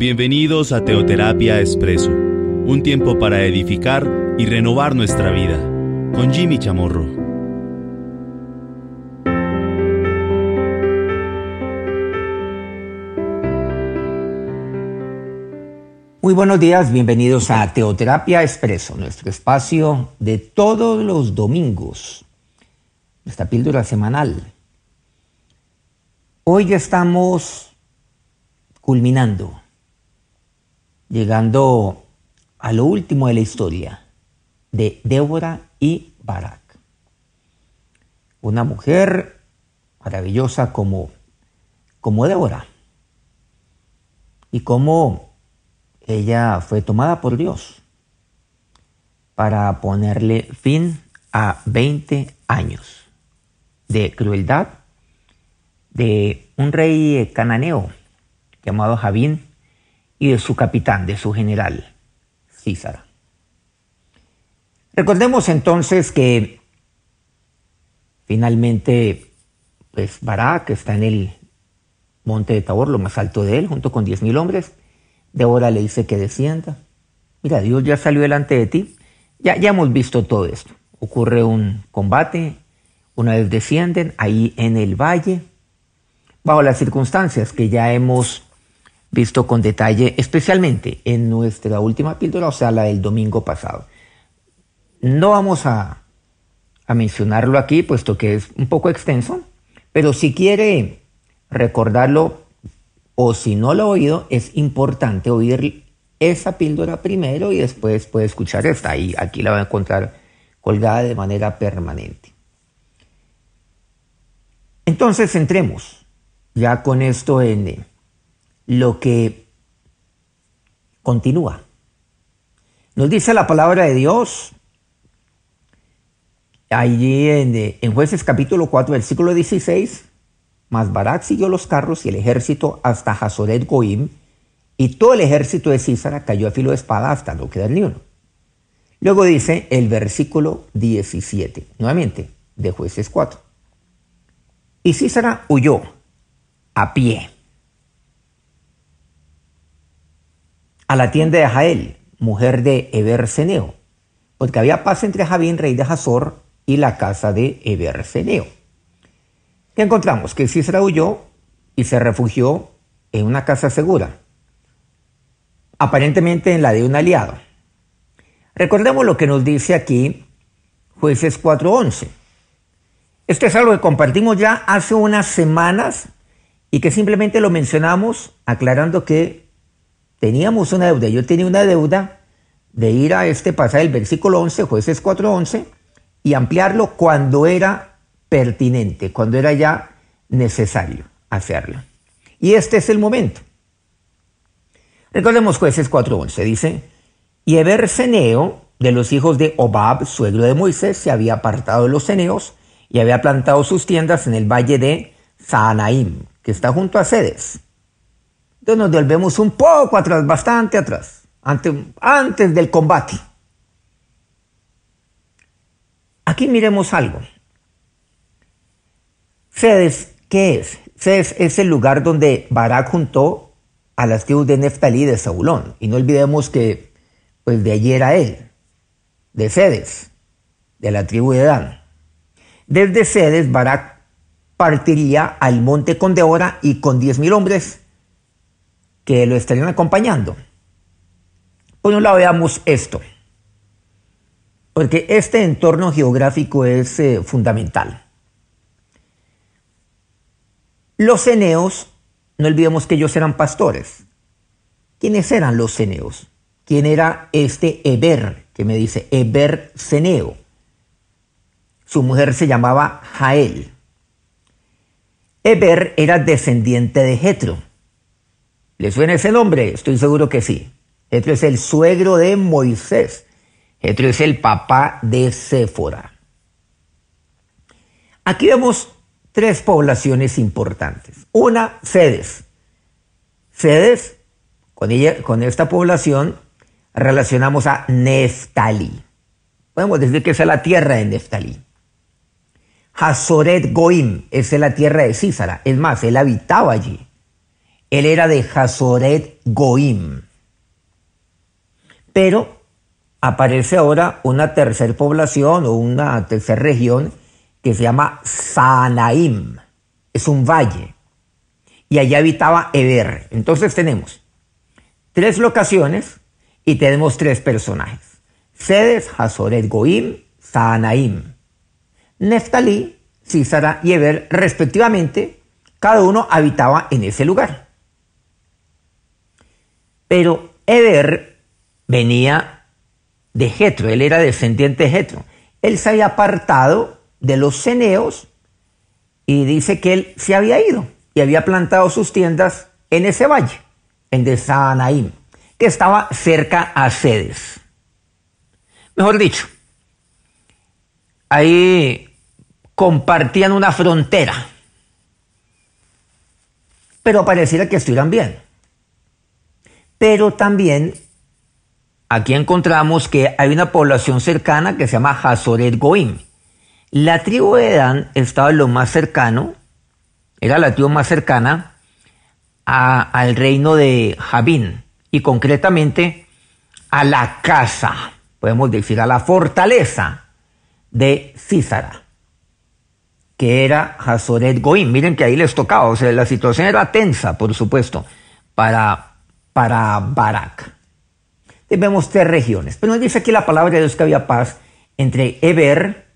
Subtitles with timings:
[0.00, 5.58] Bienvenidos a Teoterapia Expreso, un tiempo para edificar y renovar nuestra vida,
[6.14, 7.04] con Jimmy Chamorro.
[16.22, 22.24] Muy buenos días, bienvenidos a Teoterapia Expreso, nuestro espacio de todos los domingos,
[23.26, 24.54] nuestra píldora semanal.
[26.44, 27.76] Hoy estamos
[28.80, 29.59] culminando
[31.10, 32.06] llegando
[32.58, 34.06] a lo último de la historia
[34.70, 36.60] de Débora y Barak.
[38.40, 39.40] Una mujer
[40.02, 41.10] maravillosa como,
[42.00, 42.64] como Débora.
[44.52, 45.34] Y cómo
[46.00, 47.82] ella fue tomada por Dios
[49.34, 51.00] para ponerle fin
[51.32, 53.04] a 20 años
[53.88, 54.68] de crueldad
[55.90, 57.90] de un rey cananeo
[58.62, 59.49] llamado Javín
[60.20, 61.96] y de su capitán, de su general,
[62.48, 63.06] Císara.
[64.92, 66.60] Recordemos entonces que
[68.26, 69.32] finalmente,
[69.90, 71.38] pues Barak está en el
[72.24, 74.72] monte de Tabor, lo más alto de él, junto con diez mil hombres.
[75.32, 76.76] Débora le dice que descienda.
[77.42, 78.96] Mira, Dios ya salió delante de ti.
[79.38, 80.74] Ya, ya hemos visto todo esto.
[80.98, 82.56] Ocurre un combate,
[83.14, 85.40] una vez descienden ahí en el valle,
[86.44, 88.49] bajo las circunstancias que ya hemos
[89.10, 93.86] visto con detalle, especialmente en nuestra última píldora, o sea, la del domingo pasado.
[95.00, 95.96] No vamos a,
[96.88, 99.42] mencionarlo aquí, puesto que es un poco extenso,
[99.92, 101.02] pero si quiere
[101.48, 102.42] recordarlo
[103.14, 105.84] o si no lo ha oído, es importante oír
[106.18, 108.96] esa píldora primero y después puede escuchar esta.
[108.96, 110.14] Y aquí la va a encontrar
[110.60, 112.32] colgada de manera permanente.
[114.84, 116.04] Entonces entremos
[116.54, 117.84] ya con esto en,
[118.70, 119.48] lo que
[121.02, 121.62] continúa.
[122.94, 124.52] Nos dice la palabra de Dios
[126.70, 130.04] allí en, jueces capítulo 4, versículo 16,
[130.68, 134.08] mas Barak siguió los carros y el ejército hasta Hazoret Goim,
[134.76, 137.82] y todo el ejército de Císara cayó a filo de espada hasta no quedar ni
[137.82, 137.96] uno.
[139.00, 143.40] Luego dice el versículo 17, nuevamente, de jueces 4.
[144.84, 145.82] Y Císara huyó
[146.74, 147.30] a pie
[150.90, 153.76] a la tienda de Jael, mujer de Eberceneo,
[154.38, 158.44] porque había paz entre Javín, rey de Hazor, y la casa de Eberceneo.
[159.76, 160.34] ¿Qué encontramos?
[160.34, 161.20] Que Cisra huyó
[161.76, 162.72] y se refugió
[163.12, 164.16] en una casa segura,
[165.78, 167.34] aparentemente en la de un aliado.
[168.56, 170.26] Recordemos lo que nos dice aquí
[170.98, 172.08] Jueces 4.11.
[173.28, 176.08] Esto es algo que compartimos ya hace unas semanas
[176.72, 179.49] y que simplemente lo mencionamos aclarando que
[180.20, 181.08] teníamos una deuda.
[181.08, 182.20] Yo tenía una deuda
[182.72, 185.64] de ir a este pasaje, el versículo 11, jueces 4.11,
[186.22, 187.96] y ampliarlo cuando era
[188.28, 189.96] pertinente, cuando era ya
[190.28, 191.82] necesario hacerlo.
[192.38, 193.40] Y este es el momento.
[195.12, 196.84] Recordemos jueces 4.11, dice,
[197.44, 201.88] y Eber Ceneo, de los hijos de Obab, suegro de Moisés, se había apartado de
[201.88, 202.54] los ceneos
[202.88, 207.60] y había plantado sus tiendas en el valle de Saanaim, que está junto a Cedes
[208.60, 213.14] entonces nos volvemos un poco atrás, bastante atrás, antes, antes del combate.
[216.26, 217.20] Aquí miremos algo.
[219.50, 220.78] Cedes, ¿qué es?
[220.96, 223.54] Cedes es el lugar donde Barak juntó
[223.96, 225.74] a las tribus de Neftalí de Saulón.
[225.80, 226.92] Y no olvidemos que
[227.44, 228.50] pues de allí era él,
[229.32, 230.10] de Cedes,
[230.78, 231.82] de la tribu de Dan.
[232.66, 234.02] Desde Cedes, Barak
[234.56, 237.79] partiría al monte con Deora y con diez mil hombres
[239.10, 240.36] que lo estarían acompañando.
[241.82, 243.00] Por un lado veamos esto,
[244.72, 248.04] porque este entorno geográfico es eh, fundamental.
[250.96, 251.92] Los ceneos,
[252.38, 254.04] no olvidemos que ellos eran pastores.
[255.00, 256.28] ¿Quiénes eran los ceneos?
[256.64, 260.36] ¿Quién era este Eber, que me dice Eber Ceneo?
[261.84, 263.72] Su mujer se llamaba Jael.
[265.42, 267.69] Eber era descendiente de Jetro
[268.80, 269.74] ¿Le suena ese nombre?
[269.74, 270.72] Estoy seguro que sí.
[271.10, 273.26] Jetro es el suegro de Moisés.
[273.78, 276.14] Jetro es el papá de Séfora.
[278.24, 278.88] Aquí vemos
[279.32, 281.26] tres poblaciones importantes.
[281.30, 282.44] Una, Cedes.
[283.52, 284.16] Cedes,
[284.72, 286.36] con, ella, con esta población
[286.94, 289.04] relacionamos a Neftalí.
[289.74, 291.62] Podemos decir que es la tierra de Neftalí.
[292.94, 295.60] Hazoret Goim es la tierra de Císara.
[295.66, 297.09] Es más, él habitaba allí.
[297.90, 300.22] Él era de Hazoret Goim.
[302.12, 302.60] Pero
[303.20, 307.12] aparece ahora una tercera población o una tercera región
[307.62, 309.56] que se llama Sanaim.
[310.12, 310.94] Es un valle.
[311.88, 313.26] Y allí habitaba Eber.
[313.30, 314.22] Entonces tenemos
[315.12, 316.20] tres locaciones
[316.64, 318.20] y tenemos tres personajes.
[318.54, 321.34] Sedes, Hazoret Goim, Sanaim.
[322.18, 325.40] Neftalí, Císara y Eber, respectivamente,
[325.80, 327.69] cada uno habitaba en ese lugar.
[330.10, 331.38] Pero Eber
[331.86, 332.64] venía
[333.32, 335.24] de Jetro, él era descendiente de Jetro.
[335.62, 338.26] Él se había apartado de los ceneos
[339.24, 343.60] y dice que él se había ido y había plantado sus tiendas en ese valle,
[344.10, 345.12] en de Sanaim,
[345.56, 347.60] que estaba cerca a Sedes.
[348.96, 349.46] Mejor dicho,
[351.28, 352.12] ahí
[352.74, 354.48] compartían una frontera,
[357.04, 358.49] pero pareciera que estuvieran bien.
[360.00, 360.94] Pero también
[362.08, 366.16] aquí encontramos que hay una población cercana que se llama Hazoret Goim.
[366.90, 369.56] La tribu de Dan estaba lo más cercano,
[370.40, 371.74] era la tribu más cercana
[372.64, 376.26] al reino de Jabín y concretamente
[376.88, 380.24] a la casa, podemos decir, a la fortaleza
[380.90, 382.04] de Císara,
[383.36, 384.90] que era Hazoret Goim.
[384.90, 388.06] Miren que ahí les tocaba, o sea, la situación era tensa, por supuesto,
[388.54, 389.09] para,
[389.52, 390.74] para Barak.
[391.68, 394.58] Vemos tres regiones, pero nos dice aquí la palabra de Dios que había paz
[394.96, 396.06] entre Eber,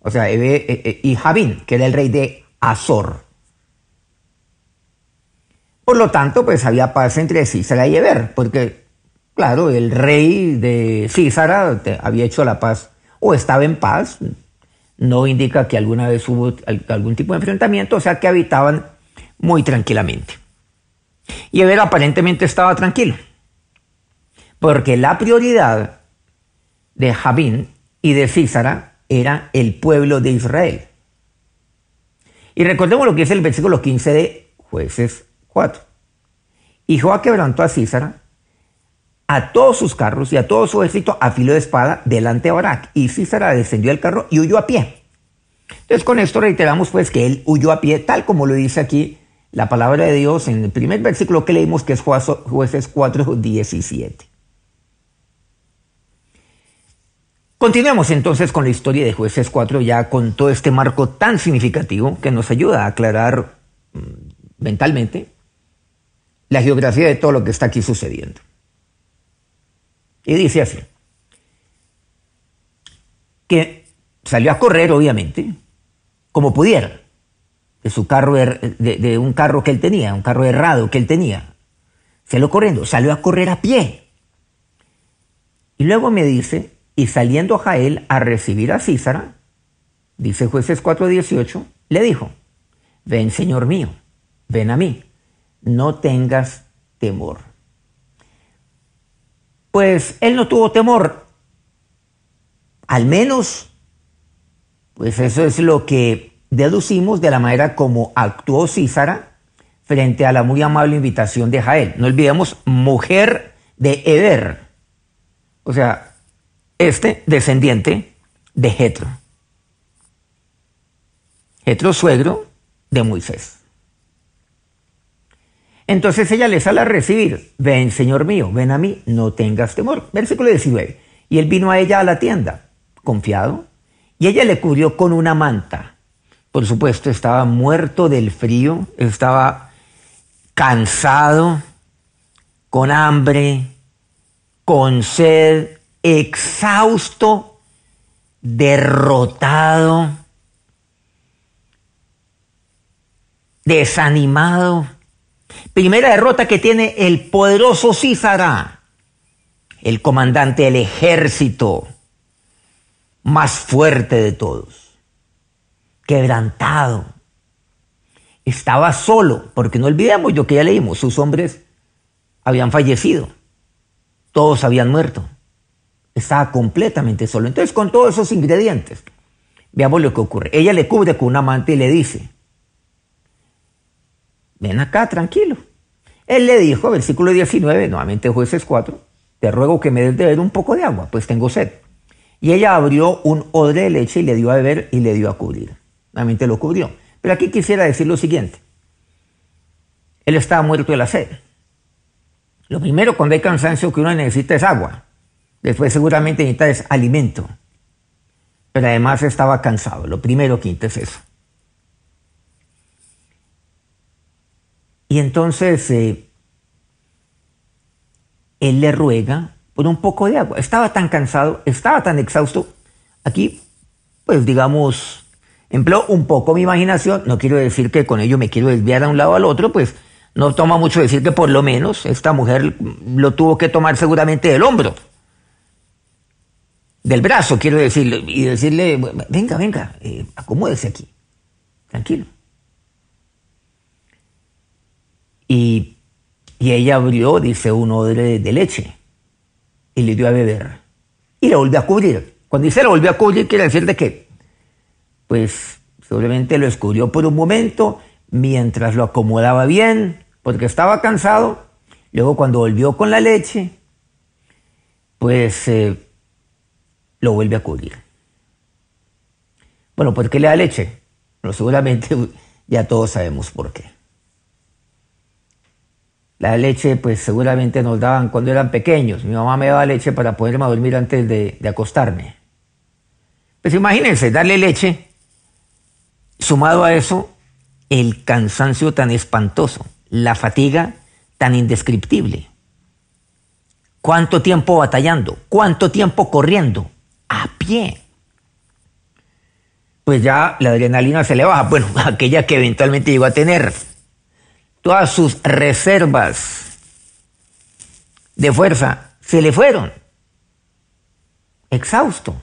[0.00, 3.24] o sea, eh, eh, y Jabín, que era el rey de Azor.
[5.84, 8.84] Por lo tanto, pues había paz entre Císara y Eber, porque,
[9.34, 12.90] claro, el rey de Císara había hecho la paz
[13.20, 14.18] o estaba en paz,
[14.96, 16.54] no indica que alguna vez hubo
[16.88, 18.86] algún tipo de enfrentamiento, o sea que habitaban
[19.38, 20.41] muy tranquilamente.
[21.50, 23.14] Y Eber aparentemente estaba tranquilo,
[24.58, 26.00] porque la prioridad
[26.94, 27.68] de Jabín
[28.00, 30.88] y de Císara era el pueblo de Israel.
[32.54, 35.82] Y recordemos lo que es el versículo 15 de Jueces 4.
[36.86, 38.22] Y Joa quebrantó a Císara
[39.26, 42.52] a todos sus carros y a todo su ejército a filo de espada delante de
[42.52, 42.90] Barak.
[42.92, 45.02] Y Císara descendió del carro y huyó a pie.
[45.82, 49.18] Entonces con esto reiteramos pues que él huyó a pie, tal como lo dice aquí
[49.52, 54.26] la palabra de Dios en el primer versículo que leímos, que es jueces 4, 17.
[57.58, 62.18] Continuemos entonces con la historia de jueces 4, ya con todo este marco tan significativo
[62.20, 63.54] que nos ayuda a aclarar
[63.92, 64.00] mm,
[64.58, 65.28] mentalmente
[66.48, 68.40] la geografía de todo lo que está aquí sucediendo.
[70.24, 70.78] Y dice así,
[73.46, 73.84] que
[74.24, 75.54] salió a correr, obviamente,
[76.32, 77.01] como pudiera,
[77.82, 81.06] de su carro, er, de, un carro que él tenía, un carro errado que él
[81.06, 81.54] tenía.
[82.24, 84.08] Salió corriendo, salió a correr a pie.
[85.78, 89.34] Y luego me dice, y saliendo Jael a recibir a Císara,
[90.16, 92.30] dice jueces 4:18, le dijo,
[93.04, 93.88] ven Señor mío,
[94.48, 95.04] ven a mí
[95.62, 96.64] no tengas
[96.98, 97.38] temor.
[99.70, 101.26] Pues él no tuvo temor.
[102.86, 103.70] Al menos,
[104.94, 109.38] pues eso es lo que deducimos de la manera como actuó Císara
[109.84, 111.94] frente a la muy amable invitación de Jael.
[111.96, 114.60] No olvidemos, mujer de Eber.
[115.64, 116.14] O sea,
[116.76, 118.12] este descendiente
[118.54, 119.08] de Jetro.
[121.64, 122.46] Jetro suegro
[122.90, 123.60] de Moisés.
[125.86, 130.10] Entonces ella le sale a recibir, ven Señor mío, ven a mí, no tengas temor.
[130.12, 131.00] Versículo 19.
[131.30, 132.68] Y él vino a ella a la tienda,
[133.02, 133.64] confiado,
[134.18, 135.91] y ella le cubrió con una manta.
[136.52, 139.70] Por supuesto, estaba muerto del frío, estaba
[140.54, 141.62] cansado,
[142.68, 143.66] con hambre,
[144.64, 147.60] con sed, exhausto,
[148.40, 150.10] derrotado,
[153.64, 154.86] desanimado.
[155.74, 158.80] Primera derrota que tiene el poderoso Císara,
[159.80, 161.88] el comandante del ejército
[163.22, 164.81] más fuerte de todos,
[166.06, 167.06] quebrantado.
[168.44, 171.62] Estaba solo, porque no olvidemos lo que ya leímos, sus hombres
[172.44, 173.28] habían fallecido,
[174.32, 175.24] todos habían muerto.
[176.14, 177.48] Estaba completamente solo.
[177.48, 179.02] Entonces, con todos esos ingredientes,
[179.72, 180.50] veamos lo que ocurre.
[180.52, 182.30] Ella le cubre con una manta y le dice,
[184.58, 185.56] ven acá, tranquilo.
[186.26, 188.98] Él le dijo, versículo 19, nuevamente jueces 4,
[189.40, 191.72] te ruego que me des de beber un poco de agua, pues tengo sed.
[192.40, 195.30] Y ella abrió un odre de leche y le dio a beber y le dio
[195.30, 195.81] a cubrir.
[196.12, 196.92] Lo cubrió.
[197.20, 198.58] Pero aquí quisiera decir lo siguiente.
[200.24, 201.28] él estaba muerto de la sed.
[202.68, 205.04] Lo primero cuando hay cansancio que uno necesita es agua.
[205.62, 207.48] Después seguramente necesita es alimento.
[208.72, 210.06] Pero además estaba cansado.
[210.06, 211.20] Lo primero que es eso.
[215.08, 216.30] Y entonces eh,
[218.60, 220.58] él le ruega por un poco de agua.
[220.58, 222.66] Estaba tan cansado, estaba tan exhausto.
[223.22, 223.60] Aquí,
[224.24, 225.21] pues digamos,
[225.72, 227.24] empleó un poco mi imaginación.
[227.26, 229.96] No quiero decir que con ello me quiero desviar a un lado al otro, pues
[230.34, 232.76] no toma mucho decir que por lo menos esta mujer
[233.06, 234.94] lo tuvo que tomar seguramente del hombro.
[237.02, 241.08] Del brazo, quiero decirle, y decirle, venga, venga, eh, acomódese aquí,
[241.88, 242.26] tranquilo.
[245.48, 245.98] Y,
[246.60, 248.96] ella abrió, dice, un odre de leche
[249.96, 250.78] y le dio a beber.
[251.40, 252.36] Y le volvió a cubrir.
[252.48, 254.28] Cuando dice le volvió a cubrir, quiere decir de que,
[255.32, 261.64] pues, seguramente lo escubrió por un momento, mientras lo acomodaba bien, porque estaba cansado.
[262.12, 263.70] Luego cuando volvió con la leche,
[265.16, 265.96] pues eh,
[267.20, 267.94] lo vuelve a cubrir.
[269.96, 271.00] Bueno, ¿por qué le da leche?
[271.40, 272.14] Bueno, seguramente
[272.66, 273.84] ya todos sabemos por qué.
[276.40, 279.24] La leche, pues seguramente nos daban cuando eran pequeños.
[279.24, 282.36] Mi mamá me daba leche para poderme dormir antes de, de acostarme.
[283.62, 285.11] Pues imagínense, darle leche,
[286.42, 287.30] sumado a eso,
[287.88, 290.94] el cansancio tan espantoso, la fatiga
[291.38, 292.48] tan indescriptible.
[294.00, 295.38] ¿Cuánto tiempo batallando?
[295.48, 296.90] ¿Cuánto tiempo corriendo?
[297.28, 298.00] A pie.
[300.04, 301.62] Pues ya la adrenalina se le baja.
[301.62, 303.72] Bueno, aquella que eventualmente llegó a tener
[304.82, 306.78] todas sus reservas
[308.34, 309.92] de fuerza se le fueron.
[311.70, 312.34] Exhausto.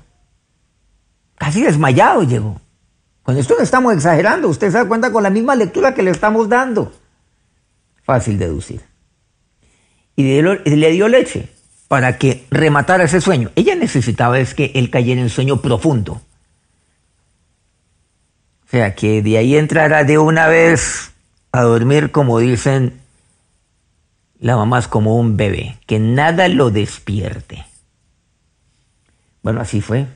[1.35, 2.59] Casi desmayado llegó.
[3.23, 4.47] Con esto no estamos exagerando.
[4.47, 6.91] Usted se da cuenta con la misma lectura que le estamos dando.
[8.03, 8.81] Fácil deducir.
[10.15, 11.49] Y le dio leche
[11.87, 13.51] para que rematara ese sueño.
[13.55, 16.21] Ella necesitaba es que él cayera en sueño profundo.
[18.65, 21.11] O sea, que de ahí entrara de una vez
[21.51, 22.99] a dormir como dicen
[24.39, 27.65] la mamá es como un bebé, que nada lo despierte.
[29.43, 30.07] Bueno, así fue.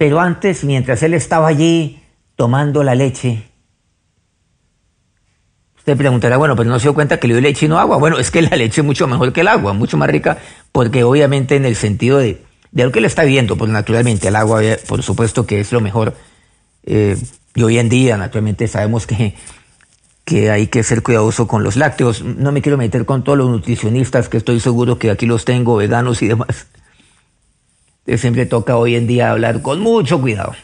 [0.00, 2.02] Pero antes, mientras él estaba allí
[2.34, 3.42] tomando la leche,
[5.76, 7.98] usted preguntará, bueno, pero no se dio cuenta que le dio leche y no agua.
[7.98, 10.38] Bueno, es que la leche es mucho mejor que el agua, mucho más rica,
[10.72, 14.36] porque obviamente en el sentido de, de lo que le está viendo, pues naturalmente el
[14.36, 16.14] agua, por supuesto que es lo mejor.
[16.84, 17.18] Eh,
[17.54, 19.34] y hoy en día, naturalmente, sabemos que
[20.24, 22.22] que hay que ser cuidadoso con los lácteos.
[22.22, 25.76] No me quiero meter con todos los nutricionistas, que estoy seguro que aquí los tengo,
[25.76, 26.68] veganos y demás.
[28.18, 30.54] Siempre toca hoy en día hablar con mucho cuidado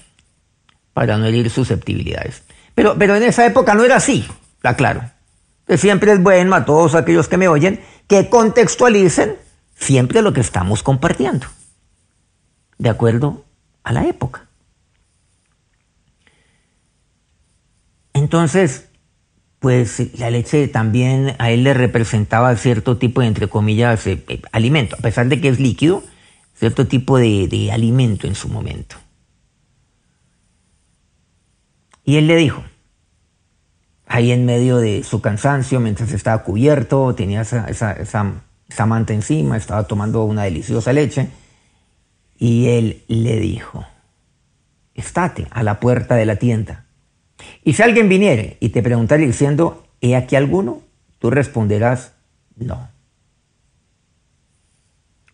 [0.92, 2.42] para no herir susceptibilidades.
[2.74, 4.26] Pero, pero en esa época no era así,
[4.62, 5.02] aclaro.
[5.68, 9.36] Siempre es bueno a todos aquellos que me oyen que contextualicen
[9.74, 11.46] siempre lo que estamos compartiendo,
[12.78, 13.44] de acuerdo
[13.82, 14.46] a la época.
[18.12, 18.88] Entonces,
[19.58, 24.40] pues la leche también a él le representaba cierto tipo de, entre comillas, eh, eh,
[24.52, 26.02] alimento, a pesar de que es líquido,
[26.56, 28.96] cierto tipo de, de alimento en su momento.
[32.04, 32.64] Y él le dijo,
[34.06, 39.56] ahí en medio de su cansancio, mientras estaba cubierto, tenía esa, esa, esa, manta encima,
[39.56, 41.28] estaba tomando una deliciosa leche,
[42.38, 43.84] y él le dijo,
[44.94, 46.86] estate a la puerta de la tienda
[47.64, 50.82] y si alguien viniere y te preguntare diciendo, ¿he aquí alguno?
[51.18, 52.12] Tú responderás,
[52.56, 52.88] no.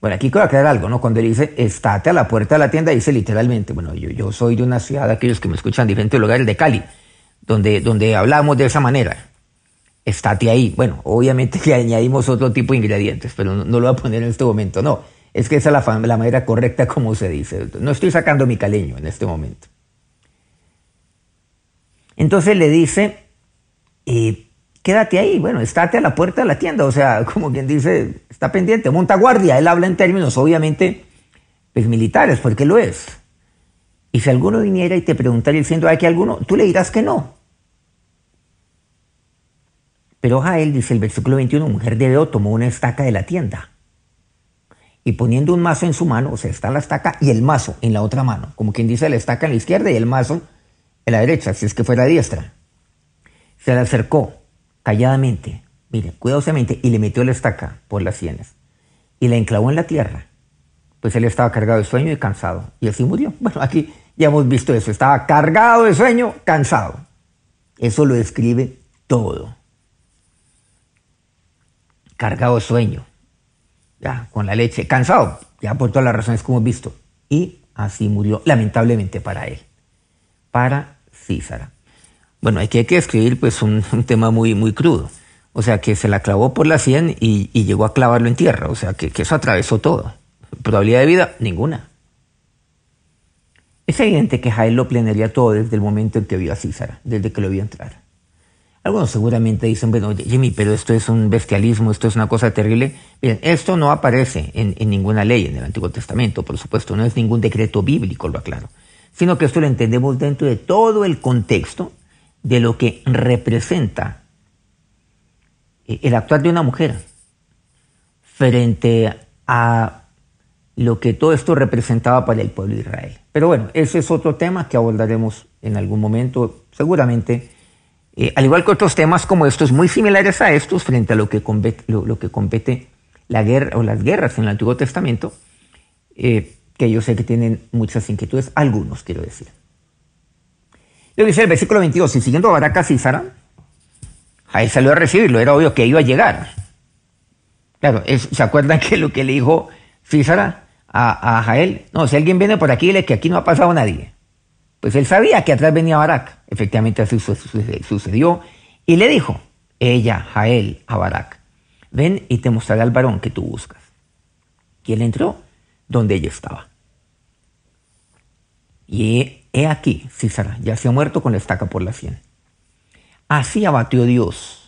[0.02, 1.00] Bueno, aquí quiero aclarar algo, ¿no?
[1.00, 4.64] Cuando dice, estate a la puerta de la tienda, dice literalmente, bueno, yo, soy de
[4.64, 6.82] una ciudad, aquellos que me escuchan, diferentes lugares de Cali,
[7.40, 9.28] donde, donde hablamos de esa manera.
[10.04, 10.74] Estate ahí.
[10.76, 14.30] Bueno, obviamente que añadimos otro tipo de ingredientes, pero no, lo voy a poner en
[14.30, 15.02] este momento, no.
[15.32, 17.68] Es que esa es la, la manera correcta como se dice.
[17.78, 19.68] No estoy sacando mi caleño en este momento.
[22.16, 23.18] Entonces le dice,
[24.06, 24.48] eh,
[24.82, 28.22] quédate ahí, bueno, estate a la puerta de la tienda, o sea, como quien dice,
[28.28, 31.04] está pendiente, monta guardia, él habla en términos obviamente
[31.72, 33.06] pues, militares, porque lo es.
[34.12, 36.36] Y si alguno viniera y te preguntara diciendo, ¿hay que alguno?
[36.46, 37.34] Tú le dirás que no.
[40.20, 43.70] Pero él dice el versículo 21, mujer de Veo tomó una estaca de la tienda
[45.04, 47.76] y poniendo un mazo en su mano, o sea, está la estaca y el mazo
[47.80, 50.42] en la otra mano, como quien dice la estaca en la izquierda y el mazo
[51.06, 52.52] en la derecha, si es que fuera diestra.
[53.58, 54.41] Se le acercó
[54.82, 58.54] calladamente, mire, cuidadosamente, y le metió la estaca por las sienes
[59.20, 60.26] y la enclavó en la tierra.
[61.00, 63.32] Pues él estaba cargado de sueño y cansado, y así murió.
[63.40, 67.00] Bueno, aquí ya hemos visto eso, estaba cargado de sueño, cansado.
[67.78, 69.56] Eso lo describe todo.
[72.16, 73.04] cargado de sueño,
[74.00, 76.94] ya con la leche, cansado, ya por todas las razones que hemos visto.
[77.28, 79.60] Y así murió, lamentablemente para él,
[80.50, 81.70] para Císara.
[82.42, 85.08] Bueno, aquí hay que escribir pues un, tema muy, muy crudo.
[85.54, 88.68] O sea, que se la clavó por la sien y, llegó a clavarlo en tierra.
[88.68, 90.12] O sea, que, eso atravesó todo.
[90.62, 91.88] Probabilidad de vida, ninguna.
[93.86, 97.00] Es evidente que Jael lo planearía todo desde el momento en que vio a Císara,
[97.04, 98.02] desde que lo vio entrar.
[98.84, 102.96] Algunos seguramente dicen, bueno, Jimmy, pero esto es un bestialismo, esto es una cosa terrible.
[103.20, 107.04] Bien, esto no aparece en, en, ninguna ley en el Antiguo Testamento, por supuesto, no
[107.04, 108.68] es ningún decreto bíblico, lo aclaro,
[109.12, 111.92] sino que esto lo entendemos dentro de todo el contexto
[112.42, 114.22] de lo que representa
[115.86, 116.98] eh, el actuar de una mujer
[118.22, 119.14] frente
[119.46, 120.02] a
[120.76, 123.18] lo que todo esto representaba para el pueblo de Israel.
[123.30, 127.50] Pero bueno, ese es otro tema que abordaremos en algún momento, seguramente.
[128.16, 131.28] Eh, al igual que otros temas como estos, muy similares a estos, frente a lo
[131.28, 132.88] que compete, lo, que compete
[133.28, 135.32] la guerra o las guerras en el Antiguo Testamento,
[136.16, 139.48] eh, que yo sé que tienen muchas inquietudes, algunos quiero decir.
[141.16, 143.24] Luego dice el versículo 22, y siguiendo a Barak a Císara,
[144.52, 146.48] ahí salió a recibirlo, era obvio que iba a llegar.
[147.80, 149.68] Claro, ¿se acuerdan que lo que le dijo
[150.04, 153.72] Císara a, Jael, no, si alguien viene por aquí, dile que aquí no ha pasado
[153.72, 154.12] nadie.
[154.80, 156.40] Pues él sabía que atrás venía Barak.
[156.48, 158.40] Efectivamente así sucedió.
[158.84, 159.40] Y le dijo,
[159.78, 161.40] ella, Jael, a Barak,
[161.90, 163.80] ven y te mostraré al varón que tú buscas.
[164.84, 165.40] Y él entró
[165.88, 166.68] donde ella estaba.
[168.86, 172.20] Y he, aquí, Císara ya se ha muerto con la estaca por la sien.
[173.28, 174.62] Así abatió Dios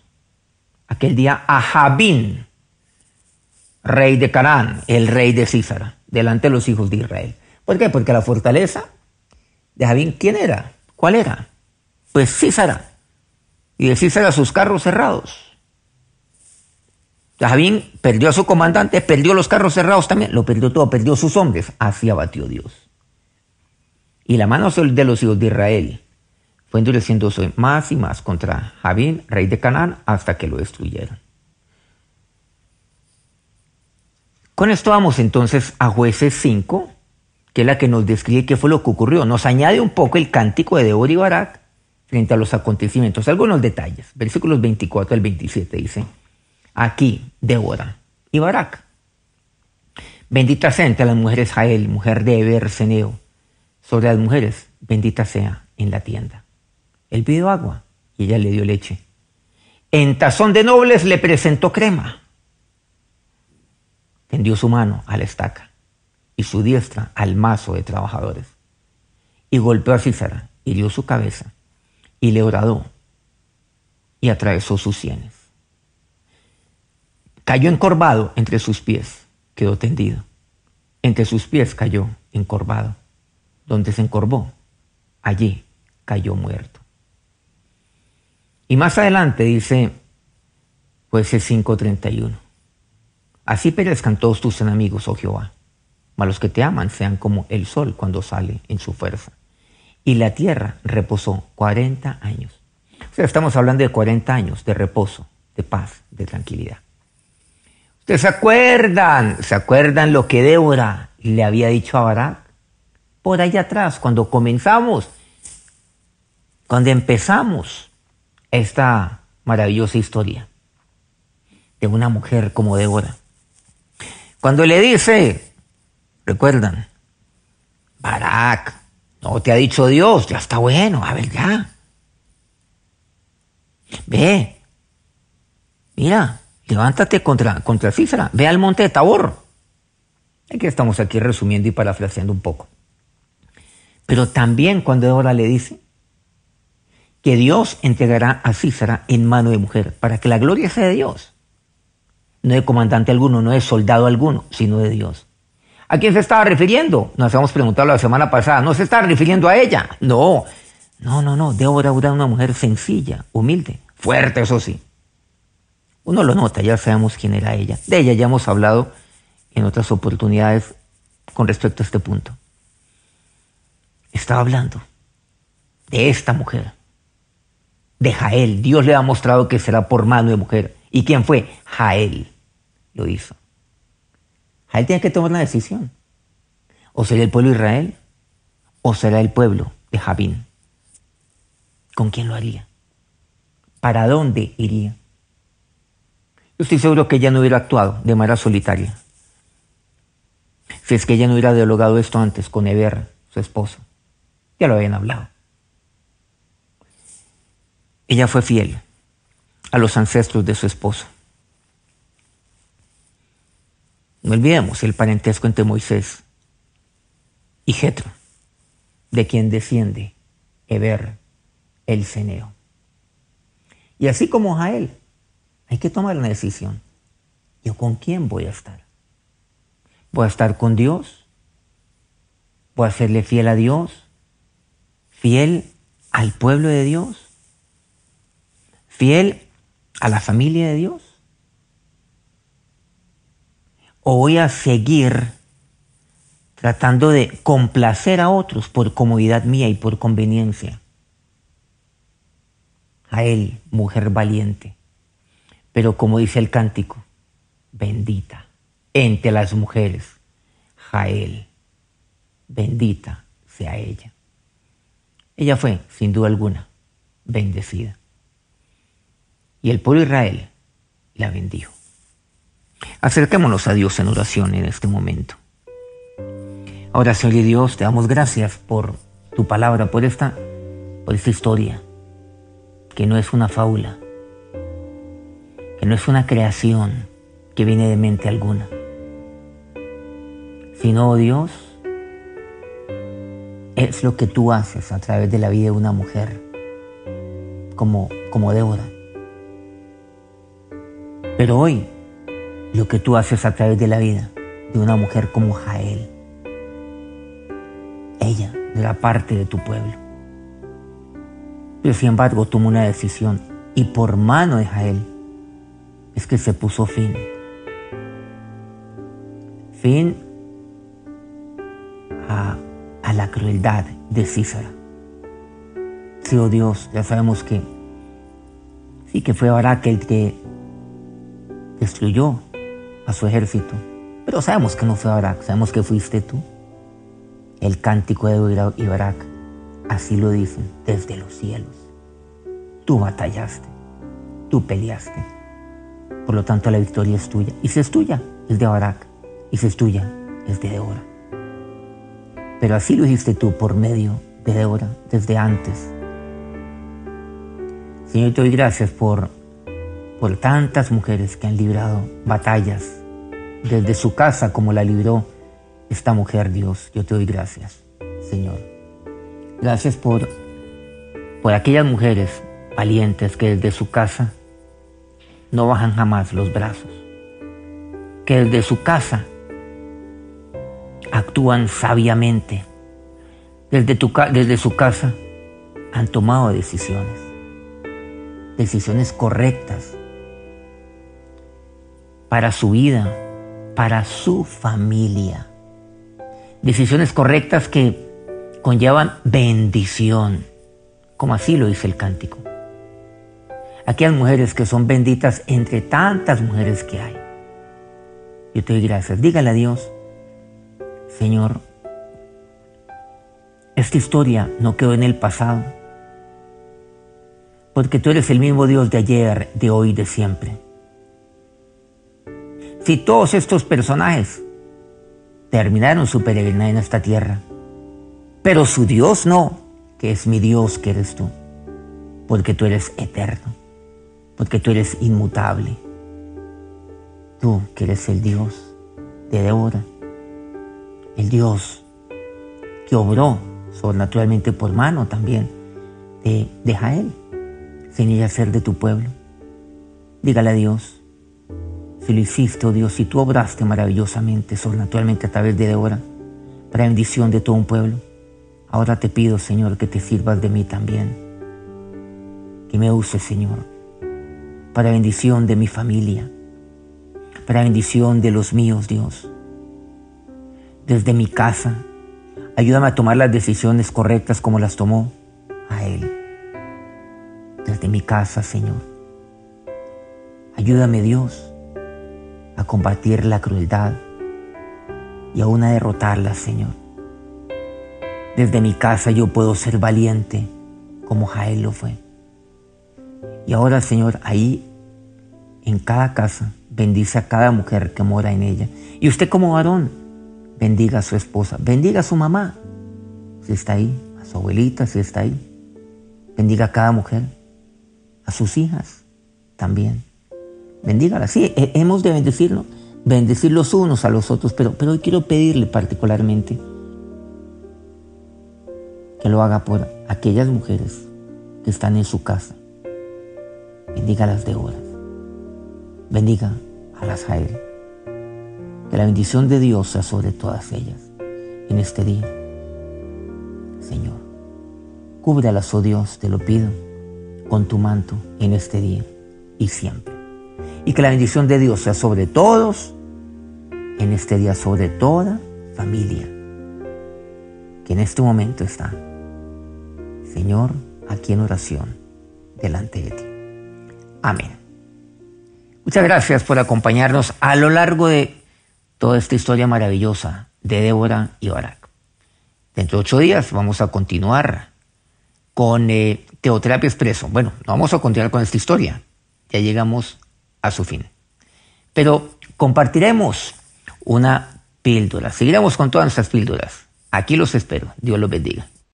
[0.88, 2.46] aquel día a Jabín,
[3.82, 7.34] rey de Canaán, el rey de Císara, delante de los hijos de Israel.
[7.64, 7.90] ¿Por qué?
[7.90, 8.86] Porque la fortaleza
[9.74, 10.72] de Javín, ¿quién era?
[10.96, 11.48] ¿Cuál era?
[12.12, 12.92] Pues Císara.
[13.76, 15.58] Y de Císara sus carros cerrados.
[17.40, 21.36] Javín perdió a su comandante, perdió los carros cerrados también, lo perdió todo, perdió sus
[21.36, 21.72] hombres.
[21.78, 22.83] Así abatió Dios.
[24.24, 26.00] Y la mano de los hijos de Israel
[26.66, 31.18] fue endureciéndose más y más contra Javín, rey de Canaán, hasta que lo destruyeron.
[34.54, 36.90] Con esto vamos entonces a jueces 5,
[37.52, 39.24] que es la que nos describe qué fue lo que ocurrió.
[39.24, 41.60] Nos añade un poco el cántico de Débora y Barak
[42.06, 43.28] frente a los acontecimientos.
[43.28, 44.10] Algunos detalles.
[44.14, 46.04] Versículos 24 al 27 dice,
[46.72, 47.98] aquí Débora
[48.30, 48.84] y Barak.
[50.30, 53.18] Bendita sea entre las mujeres Jael, mujer de Eber Seneo.
[53.84, 56.44] Sobre las mujeres, bendita sea en la tienda.
[57.10, 57.84] Él pidió agua
[58.16, 58.98] y ella le dio leche.
[59.90, 62.24] En tazón de nobles le presentó crema
[64.34, 65.70] tendió su mano a la estaca
[66.34, 68.48] y su diestra al mazo de trabajadores.
[69.48, 71.52] Y golpeó a Císara, hirió su cabeza
[72.18, 72.84] y le horadó
[74.20, 75.32] y atravesó sus sienes.
[77.44, 80.24] Cayó encorvado entre sus pies, quedó tendido.
[81.02, 82.96] Entre sus pies cayó encorvado.
[83.66, 84.52] Donde se encorvó,
[85.22, 85.64] allí
[86.04, 86.80] cayó muerto.
[88.68, 89.92] Y más adelante dice,
[91.10, 92.36] pues es 531.
[93.44, 95.52] Así perezcan todos tus enemigos, oh Jehová.
[96.16, 99.32] Mas los que te aman sean como el sol cuando sale en su fuerza.
[100.04, 102.60] Y la tierra reposó 40 años.
[103.00, 106.78] O sea, estamos hablando de 40 años de reposo, de paz, de tranquilidad.
[108.00, 109.42] ¿Ustedes se acuerdan?
[109.42, 112.43] ¿Se acuerdan lo que Débora le había dicho a Barak?
[113.24, 115.08] Por allá atrás, cuando comenzamos,
[116.68, 117.90] cuando empezamos
[118.52, 120.46] esta maravillosa historia
[121.80, 123.16] de una mujer como Débora
[124.44, 125.54] cuando le dice,
[126.26, 126.86] recuerdan,
[127.98, 128.74] Barak,
[129.22, 131.70] no te ha dicho Dios, ya está bueno, a ver, ya.
[134.04, 134.60] Ve,
[135.96, 137.90] mira, levántate contra, contra
[138.34, 139.34] ve al monte de Tabor.
[140.54, 142.68] Aquí estamos aquí resumiendo y parafraseando un poco.
[144.06, 145.80] Pero también cuando ahora le dice
[147.22, 150.94] que Dios entregará a Cícera en mano de mujer, para que la gloria sea de
[150.94, 151.34] Dios
[152.44, 155.26] no de comandante alguno, no de soldado alguno, sino de Dios.
[155.88, 157.10] ¿A quién se estaba refiriendo?
[157.16, 158.60] Nos habíamos preguntado la semana pasada.
[158.60, 159.88] No se estaba refiriendo a ella.
[160.00, 160.44] No,
[160.98, 161.54] no, no, no.
[161.54, 164.78] Débora era una mujer sencilla, humilde, fuerte, eso sí.
[166.04, 167.78] Uno lo nota, ya sabemos quién era ella.
[167.86, 168.92] De ella ya hemos hablado
[169.54, 170.74] en otras oportunidades
[171.32, 172.36] con respecto a este punto.
[174.14, 174.80] Estaba hablando
[175.90, 176.72] de esta mujer,
[177.98, 178.62] de Jael.
[178.62, 180.76] Dios le ha mostrado que será por mano de mujer.
[180.90, 181.50] ¿Y quién fue?
[181.66, 182.32] Jael
[182.94, 183.34] lo hizo.
[184.72, 185.90] Él tiene que tomar una decisión.
[186.92, 187.94] O será el pueblo de Israel
[188.82, 190.46] o será el pueblo de Javín.
[191.94, 192.68] ¿Con quién lo haría?
[193.80, 194.96] ¿Para dónde iría?
[196.56, 198.96] Yo estoy seguro que ella no hubiera actuado de manera solitaria.
[200.84, 203.83] Si es que ella no hubiera dialogado esto antes con Eber, su esposo.
[204.58, 205.28] Ya lo habían hablado.
[208.08, 208.80] Ella fue fiel
[209.70, 211.06] a los ancestros de su esposo.
[214.22, 216.22] No olvidemos el parentesco entre Moisés
[217.66, 218.10] y Jetro,
[219.10, 220.14] de quien desciende
[220.68, 221.18] Eber
[221.86, 222.52] el Ceneo.
[223.98, 224.96] Y así como Jael,
[225.66, 226.80] hay que tomar una decisión.
[227.62, 228.84] ¿Yo con quién voy a estar?
[230.12, 231.26] ¿Voy a estar con Dios?
[232.76, 234.03] ¿Voy a serle fiel a Dios?
[235.24, 235.64] ¿Fiel
[236.10, 237.16] al pueblo de Dios?
[238.88, 239.40] ¿Fiel
[239.98, 241.02] a la familia de Dios?
[244.02, 245.32] ¿O voy a seguir
[246.56, 250.82] tratando de complacer a otros por comodidad mía y por conveniencia?
[253.08, 254.76] A él, mujer valiente,
[255.72, 257.02] pero como dice el cántico,
[257.72, 258.44] bendita
[258.92, 260.04] entre las mujeres,
[260.76, 261.46] Jael,
[262.46, 264.13] bendita sea ella.
[265.36, 266.68] Ella fue, sin duda alguna,
[267.24, 267.98] bendecida.
[269.62, 270.50] Y el pueblo Israel
[271.14, 271.72] la bendijo.
[273.00, 275.34] Acerquémonos a Dios en oración en este momento.
[276.92, 278.94] Ahora, Señor y Dios, te damos gracias por
[279.34, 280.34] tu palabra, por esta,
[281.04, 281.82] por esta historia,
[282.94, 283.98] que no es una fábula,
[285.80, 287.08] que no es una creación
[287.56, 288.68] que viene de mente alguna,
[290.80, 291.50] sino, oh Dios,
[293.84, 296.40] es lo que tú haces a través de la vida de una mujer
[297.76, 298.84] como, como Débora.
[301.36, 301.86] Pero hoy,
[302.72, 304.30] lo que tú haces a través de la vida
[304.72, 306.08] de una mujer como Jael,
[308.20, 309.92] ella era parte de tu pueblo.
[311.82, 313.40] Pero sin embargo tomó una decisión
[313.74, 315.06] y por mano de Jael
[316.14, 317.14] es que se puso fin.
[319.72, 320.23] Fin
[323.34, 324.70] crueldad de Císara.
[326.22, 327.60] Sí, oh Dios, ya sabemos que
[329.10, 330.36] sí que fue Barak el que
[331.80, 332.38] destruyó
[333.08, 333.74] a su ejército.
[334.24, 336.40] Pero sabemos que no fue Barak, sabemos que fuiste tú.
[337.60, 339.16] El cántico de y Barak,
[339.88, 341.74] así lo dicen desde los cielos.
[342.84, 343.66] Tú batallaste,
[344.48, 345.24] tú peleaste.
[346.24, 347.52] Por lo tanto, la victoria es tuya.
[347.64, 349.04] Y si es tuya, es de Barak.
[349.50, 350.08] Y si es tuya,
[350.46, 351.13] es de Débora.
[352.60, 355.90] Pero así lo hiciste tú por medio de Débora desde antes.
[358.06, 359.28] Señor, te doy gracias por
[360.20, 363.00] por tantas mujeres que han librado batallas
[363.62, 365.26] desde su casa como la libró
[365.90, 366.90] esta mujer, Dios.
[366.94, 367.82] Yo te doy gracias,
[368.30, 368.58] Señor.
[369.60, 370.28] Gracias por,
[371.42, 372.42] por aquellas mujeres
[372.76, 374.32] valientes que desde su casa
[375.50, 376.90] no bajan jamás los brazos,
[378.24, 379.24] que desde su casa
[381.12, 382.64] actúan sabiamente,
[383.70, 385.12] desde, tu, desde su casa
[385.92, 387.20] han tomado decisiones,
[388.56, 389.96] decisiones correctas
[392.28, 393.12] para su vida,
[393.76, 395.46] para su familia.
[396.62, 400.44] Decisiones correctas que conllevan bendición,
[401.16, 402.38] como así lo dice el cántico.
[403.86, 407.16] Aquellas mujeres que son benditas entre tantas mujeres que hay.
[408.54, 409.20] Yo te doy gracias.
[409.20, 409.92] Dígale a Dios,
[411.18, 411.60] Señor,
[413.76, 415.62] esta historia no quedó en el pasado,
[417.72, 420.58] porque tú eres el mismo Dios de ayer, de hoy, de siempre.
[422.80, 424.42] Si todos estos personajes
[425.50, 427.38] terminaron su peregrinaje en esta tierra,
[428.42, 429.58] pero su Dios no,
[429.98, 431.30] que es mi Dios que eres tú,
[432.26, 433.54] porque tú eres eterno,
[434.36, 435.76] porque tú eres inmutable,
[437.40, 438.74] tú que eres el Dios
[439.30, 439.82] de Débora,
[441.16, 441.82] el Dios
[442.88, 443.38] que obró
[443.72, 445.48] sobrenaturalmente por mano también
[446.22, 447.12] de, de Jael,
[447.90, 449.08] sin ella ser de tu pueblo.
[450.22, 451.00] Dígale a Dios,
[452.00, 455.98] si lo hiciste, oh Dios, si tú obraste maravillosamente, sobrenaturalmente a través de Débora,
[456.70, 457.96] para bendición de todo un pueblo,
[458.68, 461.16] ahora te pido, Señor, que te sirvas de mí también.
[462.68, 463.58] Que me uses, Señor,
[464.72, 466.30] para bendición de mi familia,
[467.46, 469.30] para bendición de los míos, Dios.
[470.86, 471.78] Desde mi casa,
[472.58, 475.10] ayúdame a tomar las decisiones correctas como las tomó
[475.70, 476.12] a Él.
[477.64, 478.76] Desde mi casa, Señor.
[480.58, 481.50] Ayúdame, Dios
[482.56, 483.94] a combatir la crueldad
[485.34, 486.70] y aún a derrotarla, Señor.
[488.36, 490.46] Desde mi casa yo puedo ser valiente
[491.06, 491.96] como Jael lo fue.
[493.46, 494.70] Y ahora, Señor, ahí
[495.64, 498.68] en cada casa, bendice a cada mujer que mora en ella.
[499.00, 500.03] Y usted como varón,
[500.58, 502.56] bendiga a su esposa, bendiga a su mamá,
[503.42, 505.50] si está ahí, a su abuelita, si está ahí.
[506.36, 507.22] Bendiga a cada mujer,
[508.24, 509.04] a sus hijas
[509.56, 510.02] también.
[510.82, 511.30] Bendígalas.
[511.30, 512.66] Sí, hemos de bendecirnos,
[513.04, 516.58] bendecir los unos a los otros, pero, pero hoy quiero pedirle particularmente
[519.20, 521.06] que lo haga por aquellas mujeres
[521.64, 522.54] que están en su casa.
[523.94, 524.82] Bendígalas de horas.
[526.10, 526.52] Bendiga
[527.00, 527.73] a las Jael.
[528.94, 532.22] Que la bendición de Dios sea sobre todas ellas en este día.
[533.80, 534.14] Señor,
[535.20, 536.68] cúbralas, oh Dios, te lo pido,
[537.48, 539.04] con tu manto en este día
[539.58, 540.14] y siempre.
[540.84, 542.94] Y que la bendición de Dios sea sobre todos
[543.98, 545.40] en este día, sobre toda
[545.74, 546.28] familia
[547.84, 548.94] que en este momento está
[550.32, 550.70] Señor,
[551.08, 551.96] aquí en oración,
[552.62, 553.24] delante de ti.
[554.22, 554.52] Amén.
[555.84, 558.43] Muchas gracias por acompañarnos a lo largo de
[558.98, 561.88] toda esta historia maravillosa de Débora y Barak.
[562.74, 564.70] Dentro de ocho días vamos a continuar
[565.52, 567.28] con eh, Teoterapia Expreso.
[567.28, 569.02] Bueno, no vamos a continuar con esta historia,
[569.50, 570.18] ya llegamos
[570.62, 571.06] a su fin.
[571.92, 573.54] Pero compartiremos
[574.04, 576.86] una píldora, seguiremos con todas nuestras píldoras.
[577.10, 577.94] Aquí los espero.
[577.98, 578.66] Dios los bendiga.